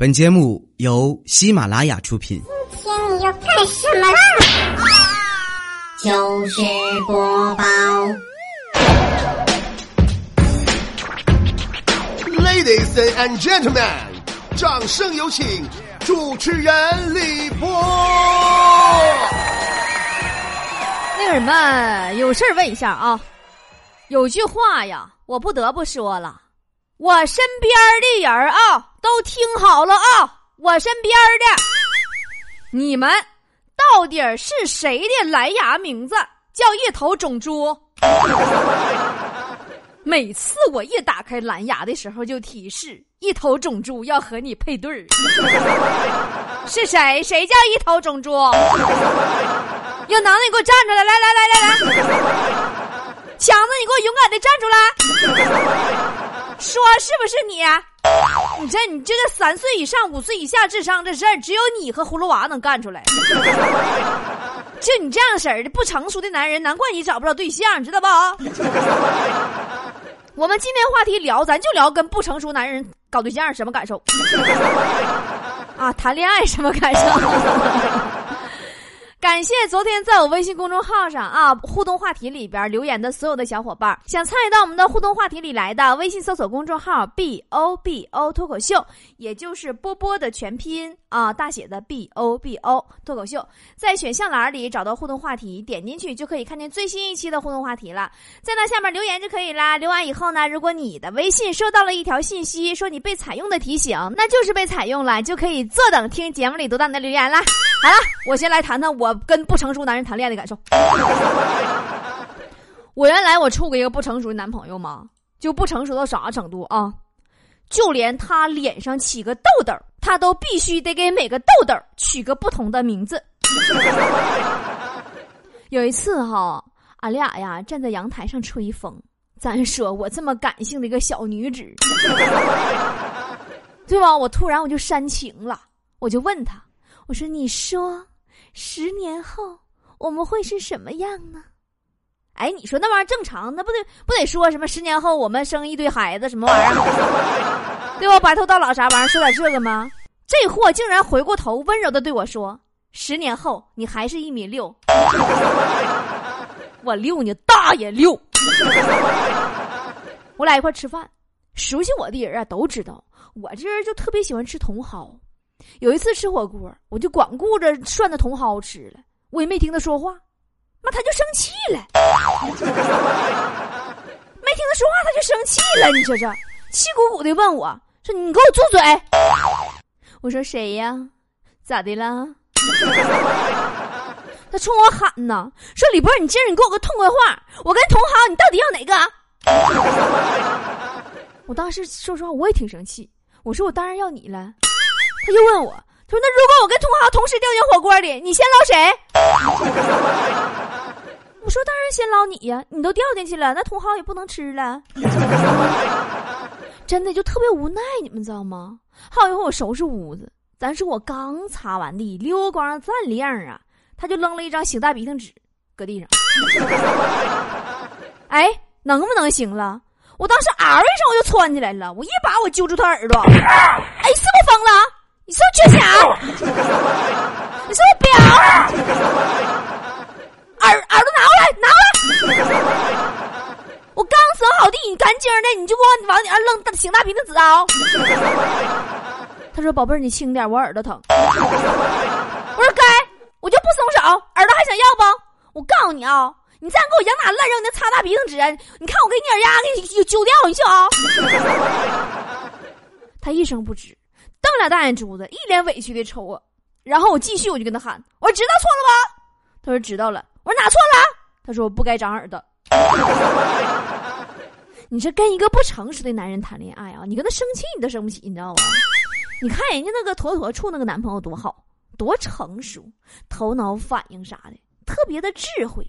[0.00, 2.42] 本节目由喜马拉雅出品。
[2.70, 4.18] 今天你要干什么啦？
[6.02, 6.62] 就是
[7.06, 7.64] 播报
[12.42, 13.86] ，Ladies and gentlemen，
[14.56, 15.68] 掌声有请
[15.98, 17.68] 主持人李波。
[21.18, 23.20] 那个什么，有事儿问一下啊。
[24.08, 26.39] 有句话呀，我不得不说了，
[27.00, 27.72] 我身边
[28.02, 31.46] 的人啊，都听好了啊，我身边的
[32.70, 33.10] 你们
[33.74, 36.14] 到底是谁的蓝牙名字
[36.52, 37.74] 叫一头种猪？
[40.02, 45.06] 每次我一打开蓝牙的时候，就提示一头种猪要和你配对儿。
[46.66, 47.22] 是谁？
[47.22, 48.30] 谁叫一头种猪？
[48.30, 51.02] 有能耐你给我站出来！
[51.02, 51.78] 来来来来来，
[53.38, 54.76] 强子，你给我勇敢的站出来！
[56.60, 57.62] 说是不是你？
[58.60, 63.02] 你这你这个三岁以上、五岁以下智商这事儿，只有你和葫芦娃能干出来。
[64.80, 68.06] 就你这样式儿的不成熟的男人，难怪你找不着对象，知道不？
[70.34, 74.02] 我们今天话题聊，咱就聊跟不成熟男人搞对象什么感受
[75.76, 75.92] 啊？
[75.94, 77.00] 谈恋爱什么感受？
[79.20, 88.82] 感谢昨天在我微信公众号上啊互动话题里边留言的所有的小伙伴，想参与到我们的互动话题里来的，微信搜索公众号 “b o b o” 脱口秀，
[89.18, 98.10] 也就是波波的全拼啊大写的 “b o b o” 脱口秀，在选项栏里找到互动话题，点进去就可以看见最新一期的互动话题了，
[98.42, 99.76] 在那下面留言就可以啦。
[99.76, 107.42] 留完以后呢，如果你的微信收到了一条信息，说你被采用的提醒，那就是被采用了，就可以坐等听节目里读到你的留言啦。
[107.82, 107.94] 好了，
[108.26, 110.56] 我先来谈谈我跟不成熟男人谈恋爱的感受。
[112.94, 115.04] 我原来我处过一个不成熟的男朋友嘛，
[115.38, 116.92] 就不成熟到啥程度啊？
[117.68, 123.22] 就连他脸上起个痘痘，他都必须得给每个痘痘取个不同的名字。
[125.70, 126.62] 有一次哈，
[126.96, 129.00] 俺俩呀站在阳台上吹风，
[129.38, 131.62] 咱说我这么感性的一个小女子，
[133.86, 134.16] 对吧？
[134.16, 135.60] 我突然我就煽情了，
[136.00, 136.60] 我就问他，
[137.06, 138.04] 我说：“你说，
[138.52, 139.58] 十年后
[139.98, 141.42] 我们会是什么样呢？”
[142.34, 148.18] 哎，你说那玩意儿正常，那不得不得说什么十年后我们生一堆孩子什么玩意儿， 对吧？
[148.20, 149.90] 白头到老啥玩意儿，说点这个吗？
[150.26, 152.58] 这货竟然回过头温柔的对我说
[152.92, 154.74] ：“十年后你还是一米六。
[156.82, 158.18] ”我六呢，大爷六！
[160.38, 161.06] 我俩一块吃饭，
[161.54, 165.20] 熟悉我的人啊都知道，我这人就特别喜欢吃茼蒿。
[165.80, 169.00] 有一次吃火锅，我就光顾着涮那茼蒿吃了，
[169.30, 170.12] 我也没听他说话，
[170.82, 171.86] 妈他就生气了，
[174.42, 176.26] 没听他说话他就生气了，你说这
[176.72, 177.68] 气鼓鼓的问我
[178.04, 178.80] 说：“你给我住嘴！”
[180.22, 180.96] 我说：“谁呀？
[181.62, 182.26] 咋的了？”
[184.52, 188.94] 他冲我喊呢，说：“李波，你今儿你给我个痛快话，我跟茼蒿你到底要哪个？”
[191.46, 193.10] 我当时说实话我也挺生气，
[193.42, 194.52] 我说：“我当然要你了。”
[195.30, 195.72] 他又问我，
[196.06, 198.74] 他说：“那如果我跟同行同时掉进火锅里，你先捞谁？”
[201.42, 204.82] 我说：“当然先捞你呀，你都掉进去了，那同行也不能吃了。”
[206.86, 208.78] 真的就特别无奈，你们知道吗？
[209.10, 213.60] 好一会我收拾屋子，咱说我刚擦完地，溜光锃亮啊，
[213.96, 215.32] 他就扔了一张擤大鼻涕纸
[215.76, 216.08] 搁地上。
[218.28, 218.50] 哎，
[218.82, 219.80] 能不能行了？
[220.18, 223.44] 我当时嗷一声我就窜起来了，我一把我揪住他耳朵，哎，是不
[224.12, 224.70] 是疯了？
[225.30, 225.78] 你是不是缺钱？
[227.68, 228.10] 你是不是彪？
[230.58, 231.78] 耳耳朵拿过来，拿过
[232.34, 232.34] 来！
[233.94, 237.64] 我刚扫好地，你干净的，你就给我往你那扔擤大鼻子纸啊！
[239.54, 241.14] 他说：“宝贝儿，你轻点，我耳朵疼。”我
[242.64, 242.82] 说：“该，
[243.38, 244.02] 我就不松手，
[244.34, 245.04] 耳朵还想要不？
[245.52, 248.34] 我告诉你啊，你再给我扬哪乱扔的擦大鼻子纸，
[248.80, 250.88] 你看我给你耳压给你揪掉，你信啊？”
[253.22, 253.94] 他一声不吱，
[254.40, 256.42] 瞪俩大眼珠子，一脸委屈的瞅我。
[256.82, 258.92] 然后我继续，我就跟他喊：“我说知道错了吧？”
[259.62, 261.04] 他说：“知道了。”我说：“哪错了？”
[261.44, 262.42] 他说：“我不该长耳朵。
[264.88, 268.62] ”你这跟一个不成熟的男人谈恋爱啊，你跟他生气你都生不起，你知道吗？
[269.42, 271.64] 你看人家那个坨坨处那个男朋友多好，
[271.96, 272.84] 多成熟，
[273.28, 275.86] 头脑反应啥的特别的智慧，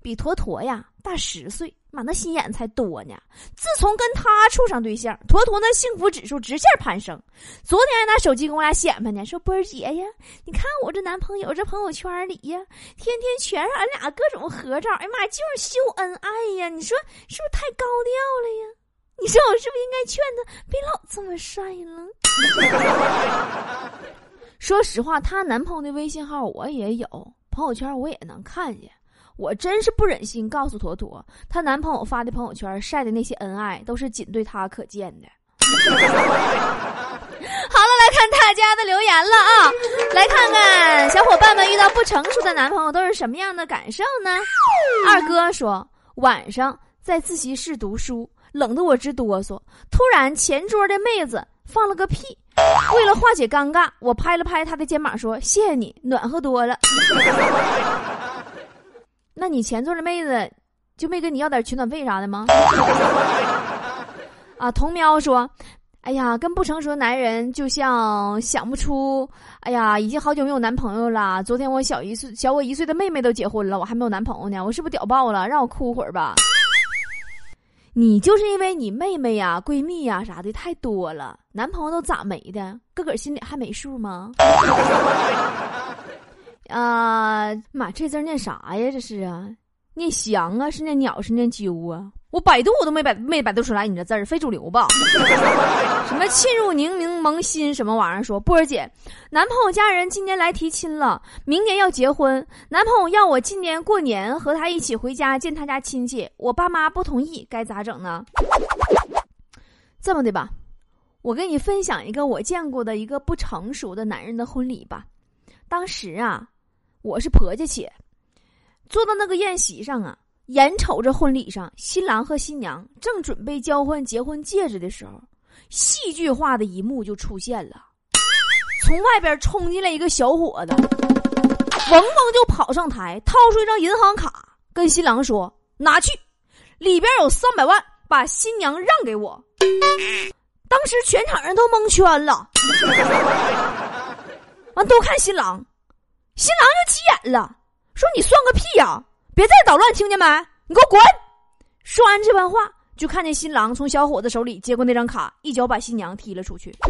[0.00, 3.14] 比坨坨呀大十岁，妈那心眼才多呢。
[3.56, 7.20] 自从跟他处上对象，坨坨那幸福指数直线攀升。
[7.64, 10.06] 昨天还拿手机跟我俩显摆呢，说波儿姐呀，
[10.44, 12.58] 你看我这男朋友这朋友圈里呀，
[12.96, 16.28] 天天全是俺俩各种合照，哎呀妈呀，就是秀恩爱
[16.58, 16.68] 呀！
[16.68, 16.96] 你说
[17.28, 18.12] 是不是太高调
[18.42, 18.66] 了呀？
[19.20, 22.06] 你说我是不是应该劝他别老这么帅了？
[24.60, 28.90] 说实话，她男朋友的微信号我也有，朋友圈我也能看见。
[29.38, 35.28] 我真是不忍心告诉坨坨，她男朋友发的朋友圈晒的那些恩爱，都是仅对她可见的。
[37.70, 39.70] 好了，来看大家的留言了啊！
[40.12, 44.30] 来看看小伙伴们遇到不成熟的男朋友都是什么样的感受呢？
[45.08, 49.60] 二哥说，晚上在自习室读书，冷得我直哆嗦。
[49.90, 52.36] 突然前桌的妹子放了个屁，
[52.96, 56.76] 为了化解尴尬，我拍了拍她的肩膀说：“谢谢你，暖和多了。”
[59.40, 60.50] 那你前座的妹子
[60.96, 62.46] 就没跟你要点取暖费啥的吗？
[64.58, 65.48] 啊，童喵说
[66.02, 69.30] ：“哎呀，跟不成熟的男人就像想不出，
[69.60, 71.40] 哎呀，已经好久没有男朋友了。
[71.44, 75.46] 昨天我小一岁、小我一岁的妹妹都结婚了，我还没有男朋友呢，我是不是屌爆了？
[75.46, 76.34] 让我哭会儿吧。
[77.94, 82.76] 你就是因为你妹妹呀、闺蜜呀啥的太多了，男朋友都咋没的？
[82.94, 84.32] 个个儿心里还没数吗？”
[86.68, 88.90] 啊妈，这字念啥呀？
[88.90, 89.48] 这是啊，
[89.94, 92.12] 念翔啊，是念鸟，是念鸠啊？
[92.30, 94.86] 我百度我都没百没百度出来，你这字儿非主流吧？
[96.06, 98.22] 什么沁入宁宁萌心什么玩意儿？
[98.22, 98.90] 说波儿姐，
[99.30, 108.22] 男朋友家人今年来提亲了，明年要结婚，男朋友要我今年过年和他一起回家见他家亲戚，我爸妈不同意，该咋整呢？
[110.02, 110.50] 这么的吧，
[111.22, 115.06] 我跟你分享一个我见过的一个不成熟的男人的婚礼吧。
[115.66, 116.46] 当时啊。
[117.08, 117.90] 我是婆家且
[118.90, 120.14] 坐到那个宴席上啊，
[120.48, 125.12] 眼瞅着婚礼上新郎和新娘正准备交换结婚戒指的时候，
[125.70, 127.82] 戏剧化的一幕就出现了。
[128.84, 136.12] 从外边冲进来一个小伙子，嗡嗡就跑上台，掏出一张银行卡，跟新郎说：“拿去，
[136.76, 139.42] 里边有三百万，把新娘让给我。”
[140.68, 142.46] 当时全场人都蒙圈了，
[144.76, 145.64] 完都看新郎。
[146.38, 147.50] 新郎就急眼了，
[147.94, 149.02] 说：“你算个屁呀！
[149.34, 150.24] 别再捣乱，听见没？
[150.68, 151.00] 你给我滚！”
[151.82, 152.60] 说完这番话，
[152.96, 156.72] 就看见新郎从小伙子手里接过那张卡，一脚把新娘踢了出去。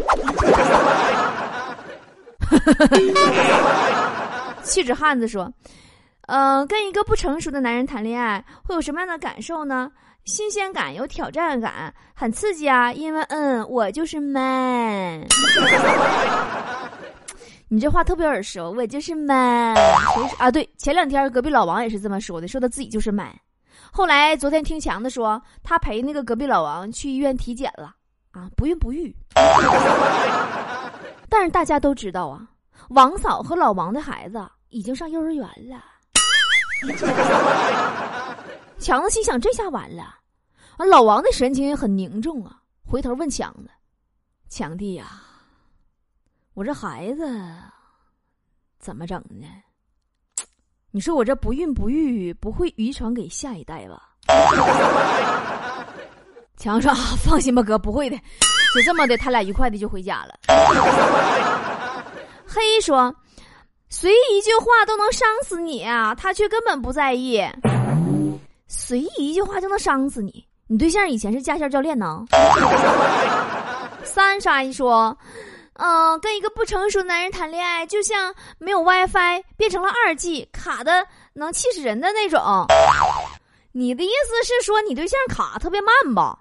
[4.61, 5.51] 气质汉子说
[6.29, 9.91] ：“呃，跟一个不成熟的男人谈恋爱会有什么样的感受呢？
[10.25, 12.93] 新鲜感，有挑战感，很刺激啊！
[12.93, 15.25] 因为，嗯，我就是 man。”
[17.71, 19.75] 你这话特别耳熟，我就是 man
[20.39, 20.49] 啊！
[20.49, 23.29] 对，前两天隔壁老王也是这么说的，说他自己就是妈。
[23.91, 27.93] 后来昨天听强子说，他陪那个隔壁老王去医院体检了，
[28.31, 29.15] 啊，不孕不育。
[31.29, 32.41] 但是大家都知道啊，
[32.89, 35.79] 王嫂和老王的孩子已经上幼儿园了。
[38.79, 40.15] 强子心想，这下完了。
[40.77, 43.69] 啊，老王的神情也很凝重啊，回头问强子
[44.49, 45.21] ：“强弟呀。”
[46.59, 47.25] 我这孩子
[48.79, 49.47] 怎么整呢？
[50.91, 54.09] 你说我这不孕不育不会遗传给下一代吧？
[56.59, 58.17] 强说：“放心吧，哥，不会的。”
[58.75, 60.37] 就这么的，他俩愉快的就回家了。
[62.45, 63.15] 黑说
[63.87, 67.41] ：“随意一句话都能伤死你啊！”他却根本不在意。
[68.67, 70.45] 随意一句话就能伤死你？
[70.67, 72.25] 你对象以前是驾校教练呢？
[74.03, 75.17] 三傻一说。
[75.81, 82.41] 嗯，跟一个不成熟的男人谈恋爱，就像没有 WiFi 变成了二 G，卡的能气死人的那种。
[83.71, 86.39] 你的意思是说你对象卡特别慢吧？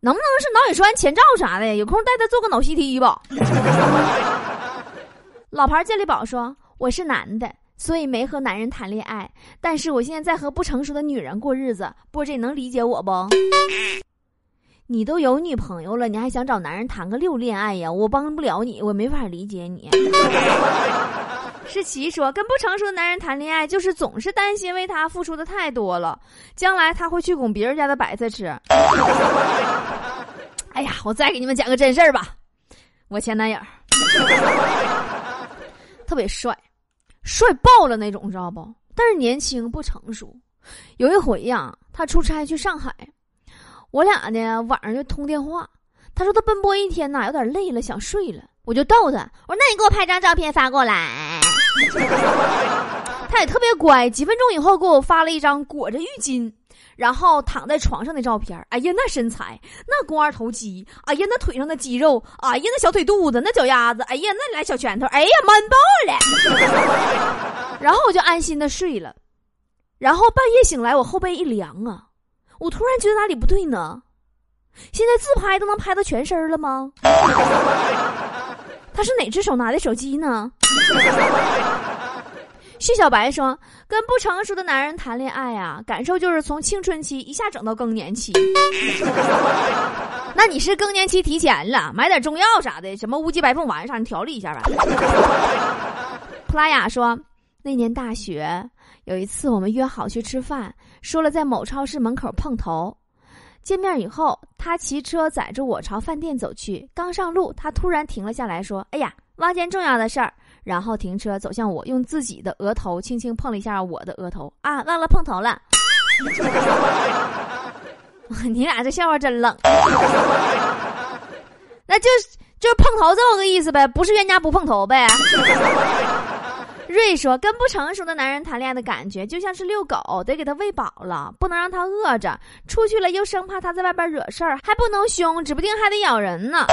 [0.00, 1.74] 能不能是脑血栓前兆啥的？
[1.74, 3.20] 有空带他做个脑 CT 吧。
[5.50, 9.28] 老牌健力宝说：“我是男的，所以没和男人谈恋爱，
[9.60, 11.92] 但是我现在在和不成熟的女人过日子。
[12.12, 13.10] 波姐能理解我不？”
[14.86, 17.90] 你都有女朋友了，你还想找男人谈个六恋爱呀？
[17.90, 19.88] 我帮不了你，我没法理解你。
[21.66, 26.20] 世奇说，跟不成熟的男人谈恋爱，就是总是担心为他付出的太多了，
[26.54, 28.44] 将来他会去拱别人家的白菜吃。
[30.74, 32.36] 哎呀，我再给你们讲个真事儿吧。
[33.08, 33.58] 我前男友
[36.06, 36.54] 特别帅，
[37.22, 38.70] 帅爆了那种，知道不？
[38.94, 40.36] 但是年轻不成熟。
[40.98, 42.94] 有一回呀，他出差去上海。
[43.94, 45.70] 我俩呢晚上就通电话，
[46.16, 48.42] 他说他奔波一天呐，有点累了，想睡了。
[48.64, 51.40] 我就逗他，我说那你给我拍张照片发过来。
[53.30, 56.52] 他也特别乖，几分钟以后给我发了一张裹着浴巾，
[56.96, 58.60] 然后躺在床上的照片。
[58.70, 65.76] 哎呀，那身材，那肱二头肌，哎呀，那腿上的肌肉，哎呀，那小腿肚子，那脚丫子，哎呀，那俩小拳头，哎呀，man 爆
[66.12, 67.78] 了。
[67.80, 69.14] 然后我就安心的睡了，
[69.98, 72.06] 然后半夜醒来，我后背一凉啊。
[72.58, 74.00] 我突然觉得哪里不对呢？
[74.92, 76.90] 现在自拍都能拍到全身了吗？
[78.92, 80.50] 他是哪只手拿的手机呢？
[82.80, 83.58] 徐小白说
[83.88, 88.32] ：“跟不成熟的男人谈恋爱呀，感受就是从青春期一下整到更年期。
[90.34, 94.62] 那你是更年期提前了，买点中药啥的，什么乌鸡白凤丸啥你调理一下吧。
[96.46, 97.18] ”普拉雅说
[97.62, 98.68] ：“那年大学
[99.04, 102.96] 有一次，我们约好去吃饭，说了在某超市门口碰头。
[103.62, 106.88] 见面以后，他骑车载着我朝饭店走去。
[106.94, 110.32] 刚上路，他突然停了下来，说：‘哎呀，忘件重要的事儿。’
[110.64, 114.52] 然后停车走向我，用自己的额头轻轻碰了一下我的额头。
[114.62, 115.60] 啊，忘了碰头了。
[118.44, 119.54] 你俩这笑话真冷。
[121.86, 122.08] 那就
[122.58, 125.06] 就是碰头这么个意思呗，不是冤家不碰头呗。”
[126.94, 132.38] 瑞说：“跟不成熟的男人谈恋爱的感觉，就像是遛狗，得给他喂饱了，不能让他饿着。
[132.68, 136.66] 出去了又生怕他在外边惹事儿，还不能凶，指不定还得咬人呢。”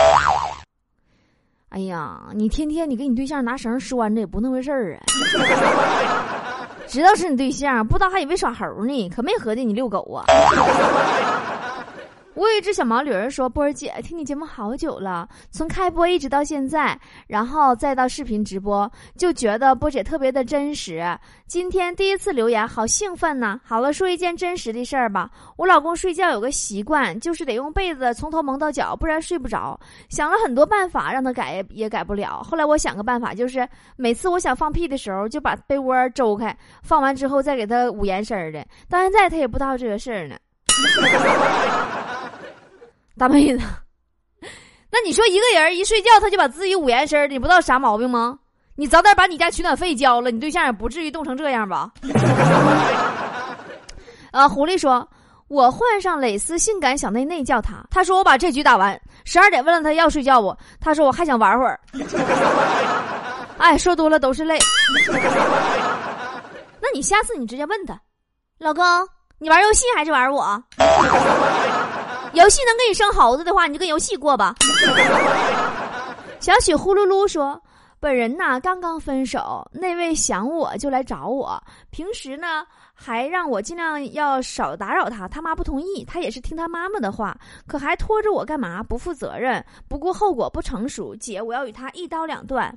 [1.69, 5.01] 哎呀，你天天你给你对象拿绳拴着也不那回事儿啊！
[6.85, 10.25] 知道是你对象，不知道还以为耍猴呢，可没合计你遛狗啊。
[12.33, 16.97] 我有一只小毛驴儿说：“波儿姐，听你节目好久了，从开播一直到现在，
[17.27, 21.05] 然后再到视频直播，就觉得波姐特别的真实。
[21.45, 23.59] 今天第一次留言，好兴奋呢！
[23.65, 25.29] 好了，说一件真实的事儿吧。
[25.57, 29.77] 我老公睡觉有个习惯，就是得用被子从头蒙到脚，不然睡不着。
[30.09, 32.41] 想了很多办法让他改，也改不了。
[32.41, 38.65] 后来我想个办法，就是每次我想放屁的时候，就把被窝周开，放完之后再给他捂严实的。
[38.89, 40.37] 到现在他也不知道这个事儿呢。”
[43.21, 43.63] 大妹子，
[44.89, 48.39] 那你说一个人一睡觉他就把自己捂严身你不知道啥毛病吗？
[48.75, 51.91] 你早点把你家取暖费交了，你对象也不至于冻成这样吧？
[54.33, 55.07] 呃，狐狸说
[55.49, 60.57] ：“我换上蕾丝性感小内内叫他，他说我把这局打完，十二点问了他要睡觉不？
[60.79, 61.79] 他说我还想玩会儿。
[63.59, 64.57] 哎，说多了都是泪。
[66.81, 68.01] 那你下次你直接问他，
[68.57, 68.83] 老公，
[69.37, 70.59] 你玩游戏还是玩我？”
[72.33, 74.55] 游戏能给你生猴子的话，你就跟游戏过吧。
[76.39, 77.61] 小雪呼噜噜说
[77.99, 81.61] ：“本人呐刚刚分手，那位想我就来找我，
[81.91, 88.81] 平时呢还让我尽量要少打扰他，他妈不同意，他也是听他妈妈的话，可还拖着我干嘛？
[88.81, 91.15] 不负责任，不顾后果，不成熟。
[91.15, 92.75] 姐，我要与他一刀两断。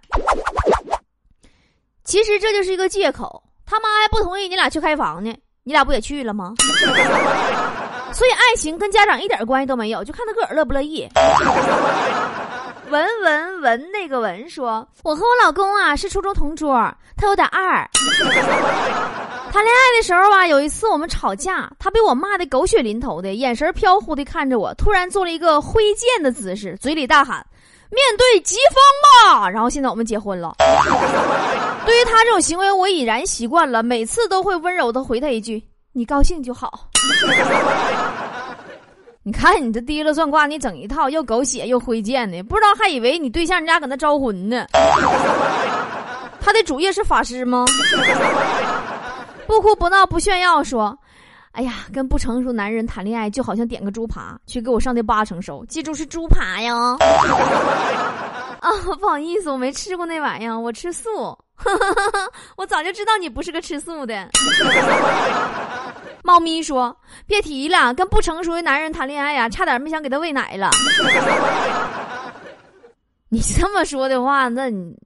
[2.03, 6.53] 其实这就是一个借口，他妈还不同意你俩去开房呢，你俩不也去了吗？”
[8.15, 11.07] 所以爱情跟家长一点关系都没有，就看他个儿乐不乐意。
[12.91, 16.73] 文文文那个文说：“我和我老公啊是初中同桌，
[17.17, 17.89] 他有点二。
[19.51, 27.45] 谈恋爱的时候吧，有一次我们吵架，他被我骂的狗血淋头的，眼神飘忽的看着我，突然做了一个挥剑的姿势，嘴里大喊
[27.91, 28.77] ：‘面对疾风
[29.41, 30.55] 吧！’然后现在我们结婚了。
[31.87, 35.61] 对于他这种行为，我已然习惯了，每次都会温柔的回他一句。”
[35.97, 36.89] 你高兴就好。
[39.23, 44.67] 你看你这提了算卦，你整一套又狗血又挥剑的，不知道还以为你对象家搁那招魂呢。
[46.41, 47.65] 他的主业是法师吗？
[49.47, 50.99] 不哭不闹不炫耀，说
[51.53, 56.75] ：“哎呀，跟不成熟男人谈恋爱就好像点个猪扒去给我上的八成熟，记住是猪扒呀。
[58.61, 61.39] ”啊，不好意思，我没吃过那玩意儿，我吃素。
[62.57, 64.29] 我早就知道你不是个吃素的。
[66.23, 66.97] 猫咪说
[67.27, 70.71] ：“别提了，跟不成熟的男人谈恋爱呀，差点没想给他喂奶了。
[73.29, 74.97] ”你这么说的话，那你，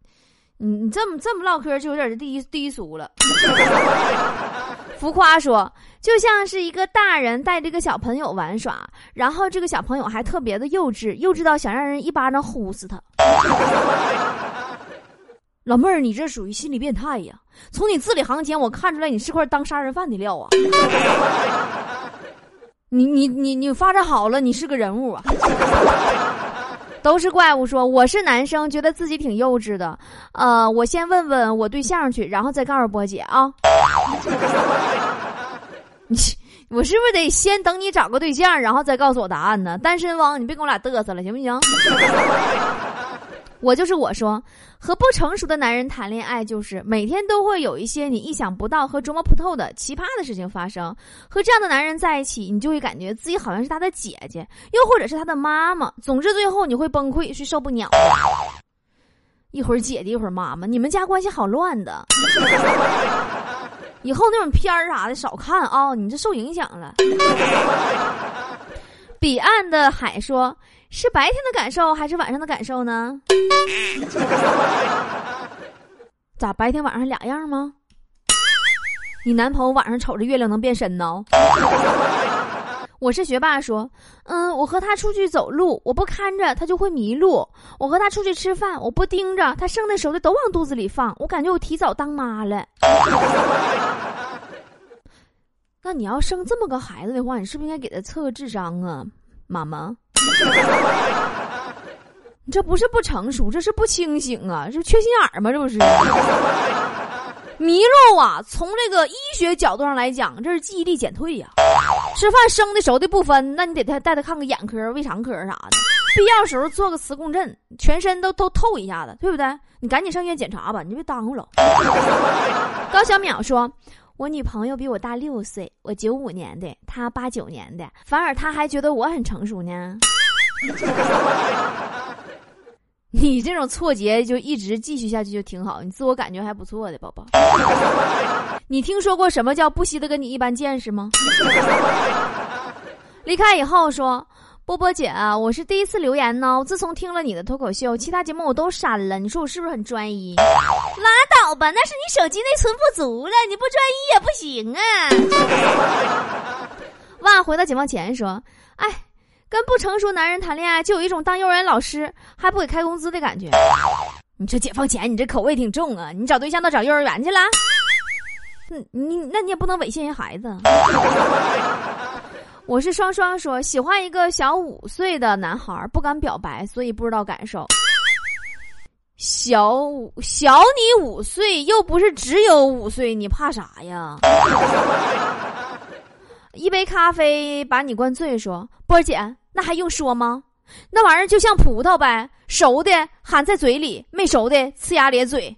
[0.59, 3.11] 你你这么这么唠嗑就有点低低俗了。
[4.99, 8.79] 浮夸说：“就像是一个大人带着一个小朋友玩耍，
[9.15, 13.01] 然后这个小朋友还特别的幼稚，幼稚到想让人一巴掌呼死他。”
[15.69, 17.35] 老妹儿，你这属于心理变态呀！
[17.71, 20.49] 从你字里行间，我看出来你是块当杀人犯的料啊！
[22.89, 25.23] 你你你你发展好了，你是个人物啊！
[27.03, 29.99] 都是怪物说我是男生，觉得自己挺幼稚的。
[30.33, 33.53] 呃，我先问问我对象去，然后再告诉波姐啊。
[36.09, 36.17] 你
[36.71, 39.77] 我是不是得先等你找个对象，然后再告诉我答案呢？
[39.83, 41.61] 单身汪，你别跟我俩嘚瑟了，行不行？
[43.61, 44.41] 我就是我说，
[44.79, 50.95] 和不成熟的男人谈恋爱，就是每天都会有一些你意想不到和琢磨不透的奇葩的事情发生。
[51.29, 55.93] 和这样的男人在一起，你就会感觉自己好像是他的姐姐，又或者是他的妈妈。
[56.01, 57.91] 总之，最后你会崩溃，是受不了。
[59.51, 62.07] 一会儿姐姐，一会儿妈妈，你们家关系好乱的。
[64.03, 66.95] 以后那种片儿啥的少看啊，你这受影响了。
[69.19, 70.57] 彼岸的海说。
[70.91, 73.21] 是白天的感受还是晚上的感受呢？
[76.39, 77.73] 咋白天晚上俩样吗？
[79.25, 81.25] 你男朋友晚上瞅着月亮能变身呢？
[83.01, 83.89] 我是学霸说，
[84.25, 91.15] 嗯，我和他出去走路，我不看着他就会迷路；我和他出去吃饭，我不盯着他剩的熟的都往肚子里放。
[91.19, 92.67] 我感觉我提早当妈了。
[95.83, 99.05] 那你要生这么个孩子的话，你是不是应该给他测个智商啊，
[99.47, 99.95] 妈妈？
[102.45, 104.69] 你 这不是不成熟，这是不清醒啊！
[104.73, 105.53] 这缺心眼儿吗？
[105.53, 105.79] 这不是？
[107.59, 108.41] 迷路啊！
[108.49, 111.49] 从这个医学角度上来讲，这是记忆力减退呀。
[112.17, 115.71] 吃饭生的熟的不分，那你得带带他看个眼科、胃肠科啥的，
[116.17, 119.45] 必要时候做个磁共振，全身都都透一下子，对不对？
[119.81, 121.47] 你赶紧上医院检查吧，你别耽误了。
[122.93, 123.71] 高小淼说
[124.19, 129.97] ：“我女朋友比我大六岁，我九五年的，她八九年的，反而她还觉得我很成熟呢。
[133.13, 137.25] ”你这种错觉就一直继续下去就挺好，你自我感觉还不错的宝宝。
[138.67, 141.09] 你听说过什么叫不惜的跟你一般见识吗？
[143.23, 144.27] 离开以后说，
[144.69, 146.63] 波波姐，啊我是第一次留言呢。
[146.67, 149.19] 自从听了你的脱口秀，其他节目我都删了。
[149.19, 150.37] 你说我是不是很专一？
[150.37, 151.09] 拉
[151.41, 154.83] 倒吧，那是你手机内存不足了，你不专一也不行啊。
[157.21, 158.43] 哇，回到解放前说，
[158.77, 158.87] 哎。
[159.49, 163.49] 跟不成熟男人谈恋爱，就有一种当幼儿园老师还不给开工资的感觉。
[164.37, 166.13] 你说解放前，你这口味挺重啊！
[166.13, 167.41] 你找对象都找幼儿园去了？
[168.71, 170.55] 嗯，你那你也不能猥亵人孩子。
[172.69, 177.67] 我是双双说喜欢一个小五岁的男孩，不敢表白，所以不知道感受。
[179.17, 184.19] 小五小你五岁，又不是只有五岁，你怕啥呀？
[186.53, 189.19] 一杯咖啡把你灌醉，说波儿姐，
[189.55, 190.43] 那还用说吗？
[190.91, 192.91] 那玩意儿就像葡萄呗，熟的
[193.23, 195.57] 含在嘴里，没熟的呲牙咧嘴。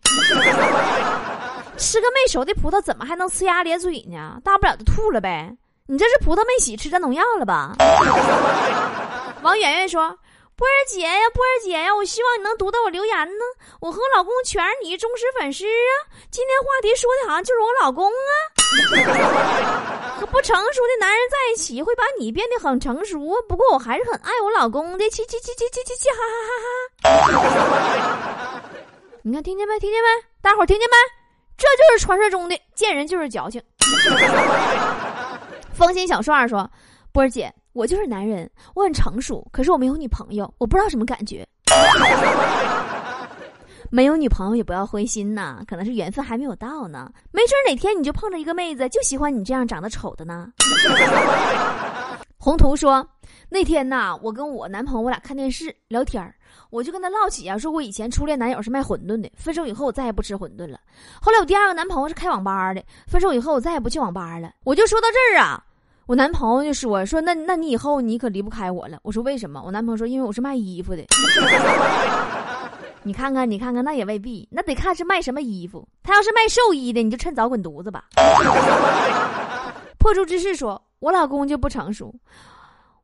[1.77, 4.41] 吃个没熟的葡萄，怎么还能呲牙咧嘴呢？
[4.45, 5.53] 大不了就吐了呗。
[5.91, 7.75] 你这是葡萄没洗，吃点农药了吧？
[9.43, 10.17] 王媛媛说。
[10.55, 13.45] 波儿姐呀，波儿姐呀，我希望你能读到我留言呢。
[13.81, 15.93] 我和我老公全是你忠实粉丝啊。
[16.31, 18.31] 今天话题说的好像就是我老公啊。
[20.21, 23.19] 和不成熟的男人在一起会把你变得很成熟。
[23.49, 25.11] 不过我还是很爱我老公的。
[25.11, 26.23] 气气气气气气气，哈
[27.03, 27.37] 哈哈
[28.53, 28.63] 哈！
[29.23, 29.81] 你看，听见没？
[29.81, 30.09] 听见没？
[30.41, 30.97] 大伙儿听见没？
[31.57, 33.61] 这就是传说中的见人就是矫情。
[35.81, 36.71] 风心小帅说
[37.11, 41.49] ：“波儿姐。”我就是男人，我很成熟，可是我没有女朋友，我不知道什么感觉。
[43.89, 50.53] 没有女朋友也不要灰心呐，可能是缘分还没有到呢，没准哪天你就碰着一个妹子，就喜欢你这样长得丑的呢。
[52.37, 53.09] 宏图说，
[53.49, 56.35] 那天呐，我跟我男朋友我俩看电视聊天儿
[56.69, 60.79] 我就跟他唠起啊，说我以前初恋男友是卖馄饨的，分手以后我再也不吃馄饨了。
[61.23, 64.51] 后来我第二个男朋友是开网吧的，分手以后我再也不去网吧了。
[64.65, 65.65] 我就说到这儿啊。
[66.11, 71.05] 我男朋友就说：“说那那你以后你可离不开我了。”我说：“为什么？”我男朋友说：“因为我是卖衣服的。
[73.05, 75.87] ”你看看，你看看，那也未必，那得看是卖什么衣服。
[76.03, 78.07] 他要是卖寿衣的，你就趁早滚犊子吧。
[79.99, 82.13] 破竹之士说：“我老公就不成熟。”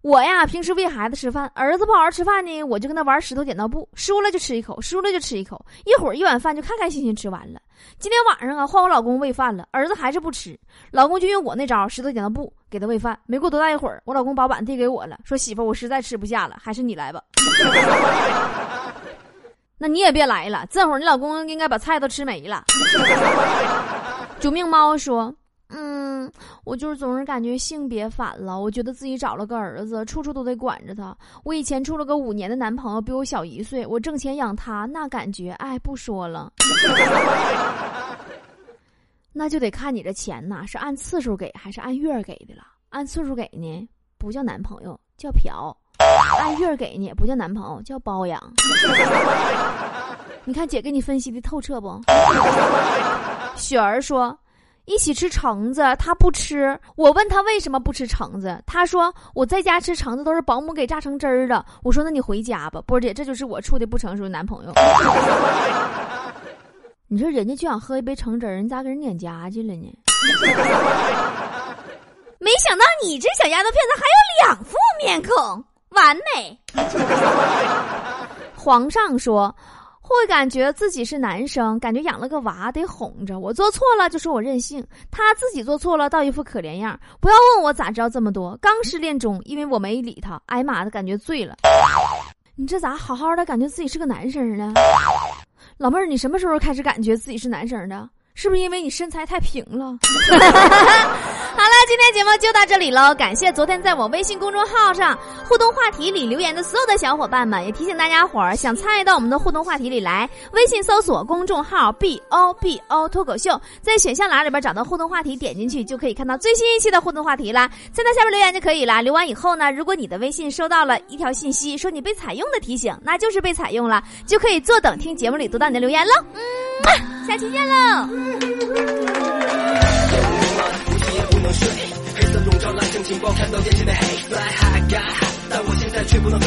[0.02, 7.60] 我呀，平时喂孩子吃饭，儿子不好好吃饭呢，我就跟他玩石头剪刀布，输了就吃一口，输了就吃一口，一会儿一碗饭就开开心心吃完了。
[7.98, 10.58] 今天晚上啊，换我老公喂饭了，儿子还是不吃，
[10.90, 13.18] 老公就用我那招石头剪刀布给他喂饭。
[13.26, 17.22] 没过多大一会儿，我老公把碗递给我了，说媳妇，我实在吃不下了，还是你来吧。
[19.78, 22.64] 那你也别来了，这会儿你老公应该把菜都吃没了。
[24.40, 25.34] 救命猫说。
[25.68, 26.30] 嗯，
[26.64, 28.60] 我就是总是感觉性别反了。
[28.60, 31.16] 我觉得自己找了个儿子，处处都得管着他。
[31.42, 36.52] 我以前处了个五年的男朋友，比我小一岁，我挣钱养他，那感觉，哎，不说了。
[39.32, 42.62] 那就得看你这钱呐，是按次数给还是按月给的了。
[42.90, 45.76] 按次数给呢，不叫男朋友，叫嫖；
[46.40, 48.40] 按月给呢，不叫男朋友，叫包养。
[50.48, 52.00] 你看姐给你分析的透彻不？
[53.58, 54.38] 雪儿说。
[54.86, 56.78] 一起吃橙子，他不吃。
[56.94, 61.62] 我问他为什么不吃橙子，他说我在家吃橙子都是保姆给榨成汁儿的。
[61.82, 64.72] 我说那你回家吧，波姐，这就是我处的不成熟男朋友。
[67.08, 69.98] 你说人家就想喝一杯橙汁儿，你咋给人撵家去了呢？
[72.38, 74.12] 没想到你这小丫头片子还有
[74.46, 76.58] 两副面孔，完美。
[78.54, 79.54] 皇上说。
[80.08, 83.40] 会感觉自己是男生，感觉养了个娃得哄着。
[83.40, 86.98] 我做错了就说我任性，他自己做错了倒一副可怜样。
[87.20, 90.40] 不要问我咋知道这么多，刚失恋中，因为我没理他。
[90.46, 91.56] 挨骂的，感觉醉了。
[92.54, 94.72] 你这咋好好的感觉自己是个男生呢？
[95.76, 98.08] 老妹儿，你什么时候开始感觉自己是男生的？
[98.34, 99.98] 是不是因为你身材太平了？
[101.56, 103.14] 好了，今天节目就到这里喽！
[103.14, 117.66] 感谢昨天在我微信公众号上互动话题里留言的所有的小伙伴们，也提醒大家伙儿想参与到我们的互动话题里来，微信搜索公众号 “b o b o” 脱口秀，在选项栏里边找到互动话题，点进去就可以看到最新一期的互动话题啦。
[117.90, 119.00] 在那下面留言就可以了。
[119.00, 126.12] 留完以后呢，如果你的微信收到了一条信息，说你被采用的提醒，那就是被采用了，就可以坐等听节目里读到你的留言喽。
[126.34, 129.05] 嗯，下期见喽！
[131.52, 131.68] 睡
[132.14, 135.02] 黑色笼罩蓝天情报，看到眼前的黑，fly high got
[135.48, 136.46] 但我现在却不能飞。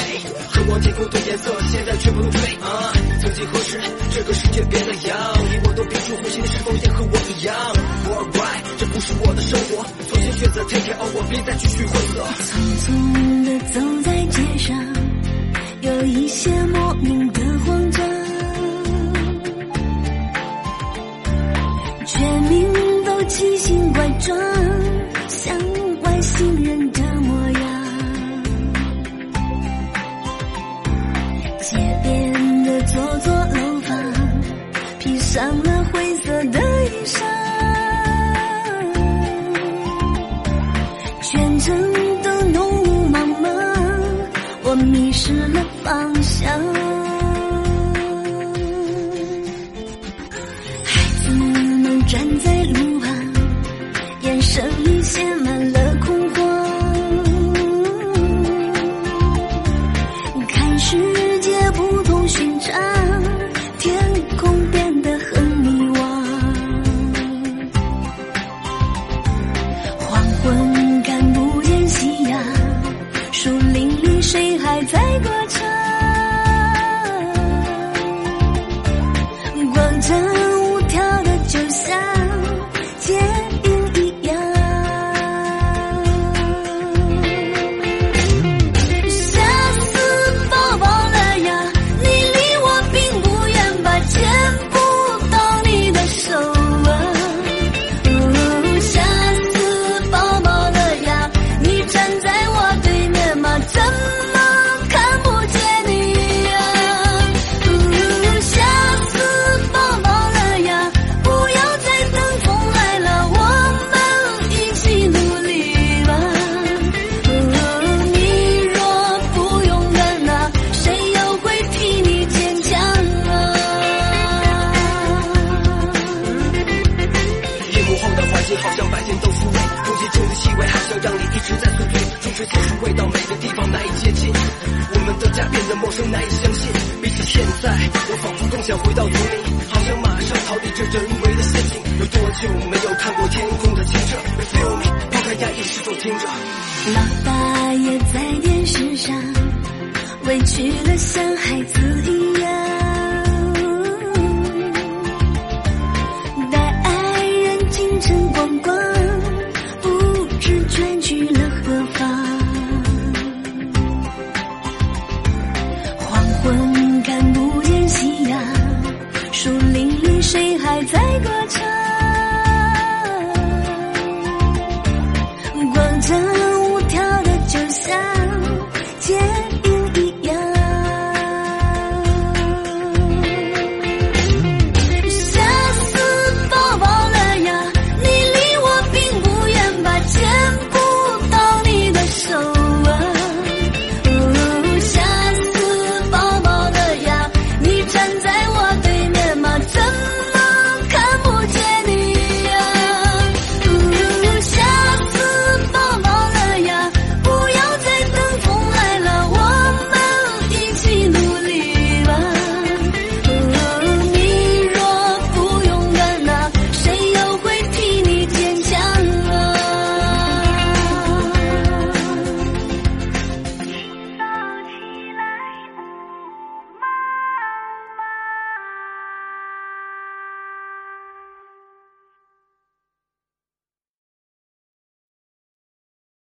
[0.52, 2.40] 渴望天空的颜色，现在却不能追。
[2.62, 3.80] 啊，曾几何时，
[4.12, 5.18] 这个世界变了样，
[5.50, 7.56] 你我都屏住呼吸，是否也和我一样
[8.06, 12.26] ？Worldwide，这不是我的生活，索性选择 take it all，我别再继续混色。
[12.50, 14.76] 匆匆的走在街上，
[15.82, 18.06] 有一些莫名的慌张，
[22.06, 24.59] 全民都奇形怪状。
[135.40, 136.68] 家变得陌生，难以相信。
[137.02, 137.72] 比起现在，
[138.12, 141.80] 我仿佛更想回到丛林，好想马上逃离这人为的陷阱。
[142.00, 144.18] 有多久没有看过天空的清澈
[144.52, 147.39] ？Feel me，抛开压抑，是否听着？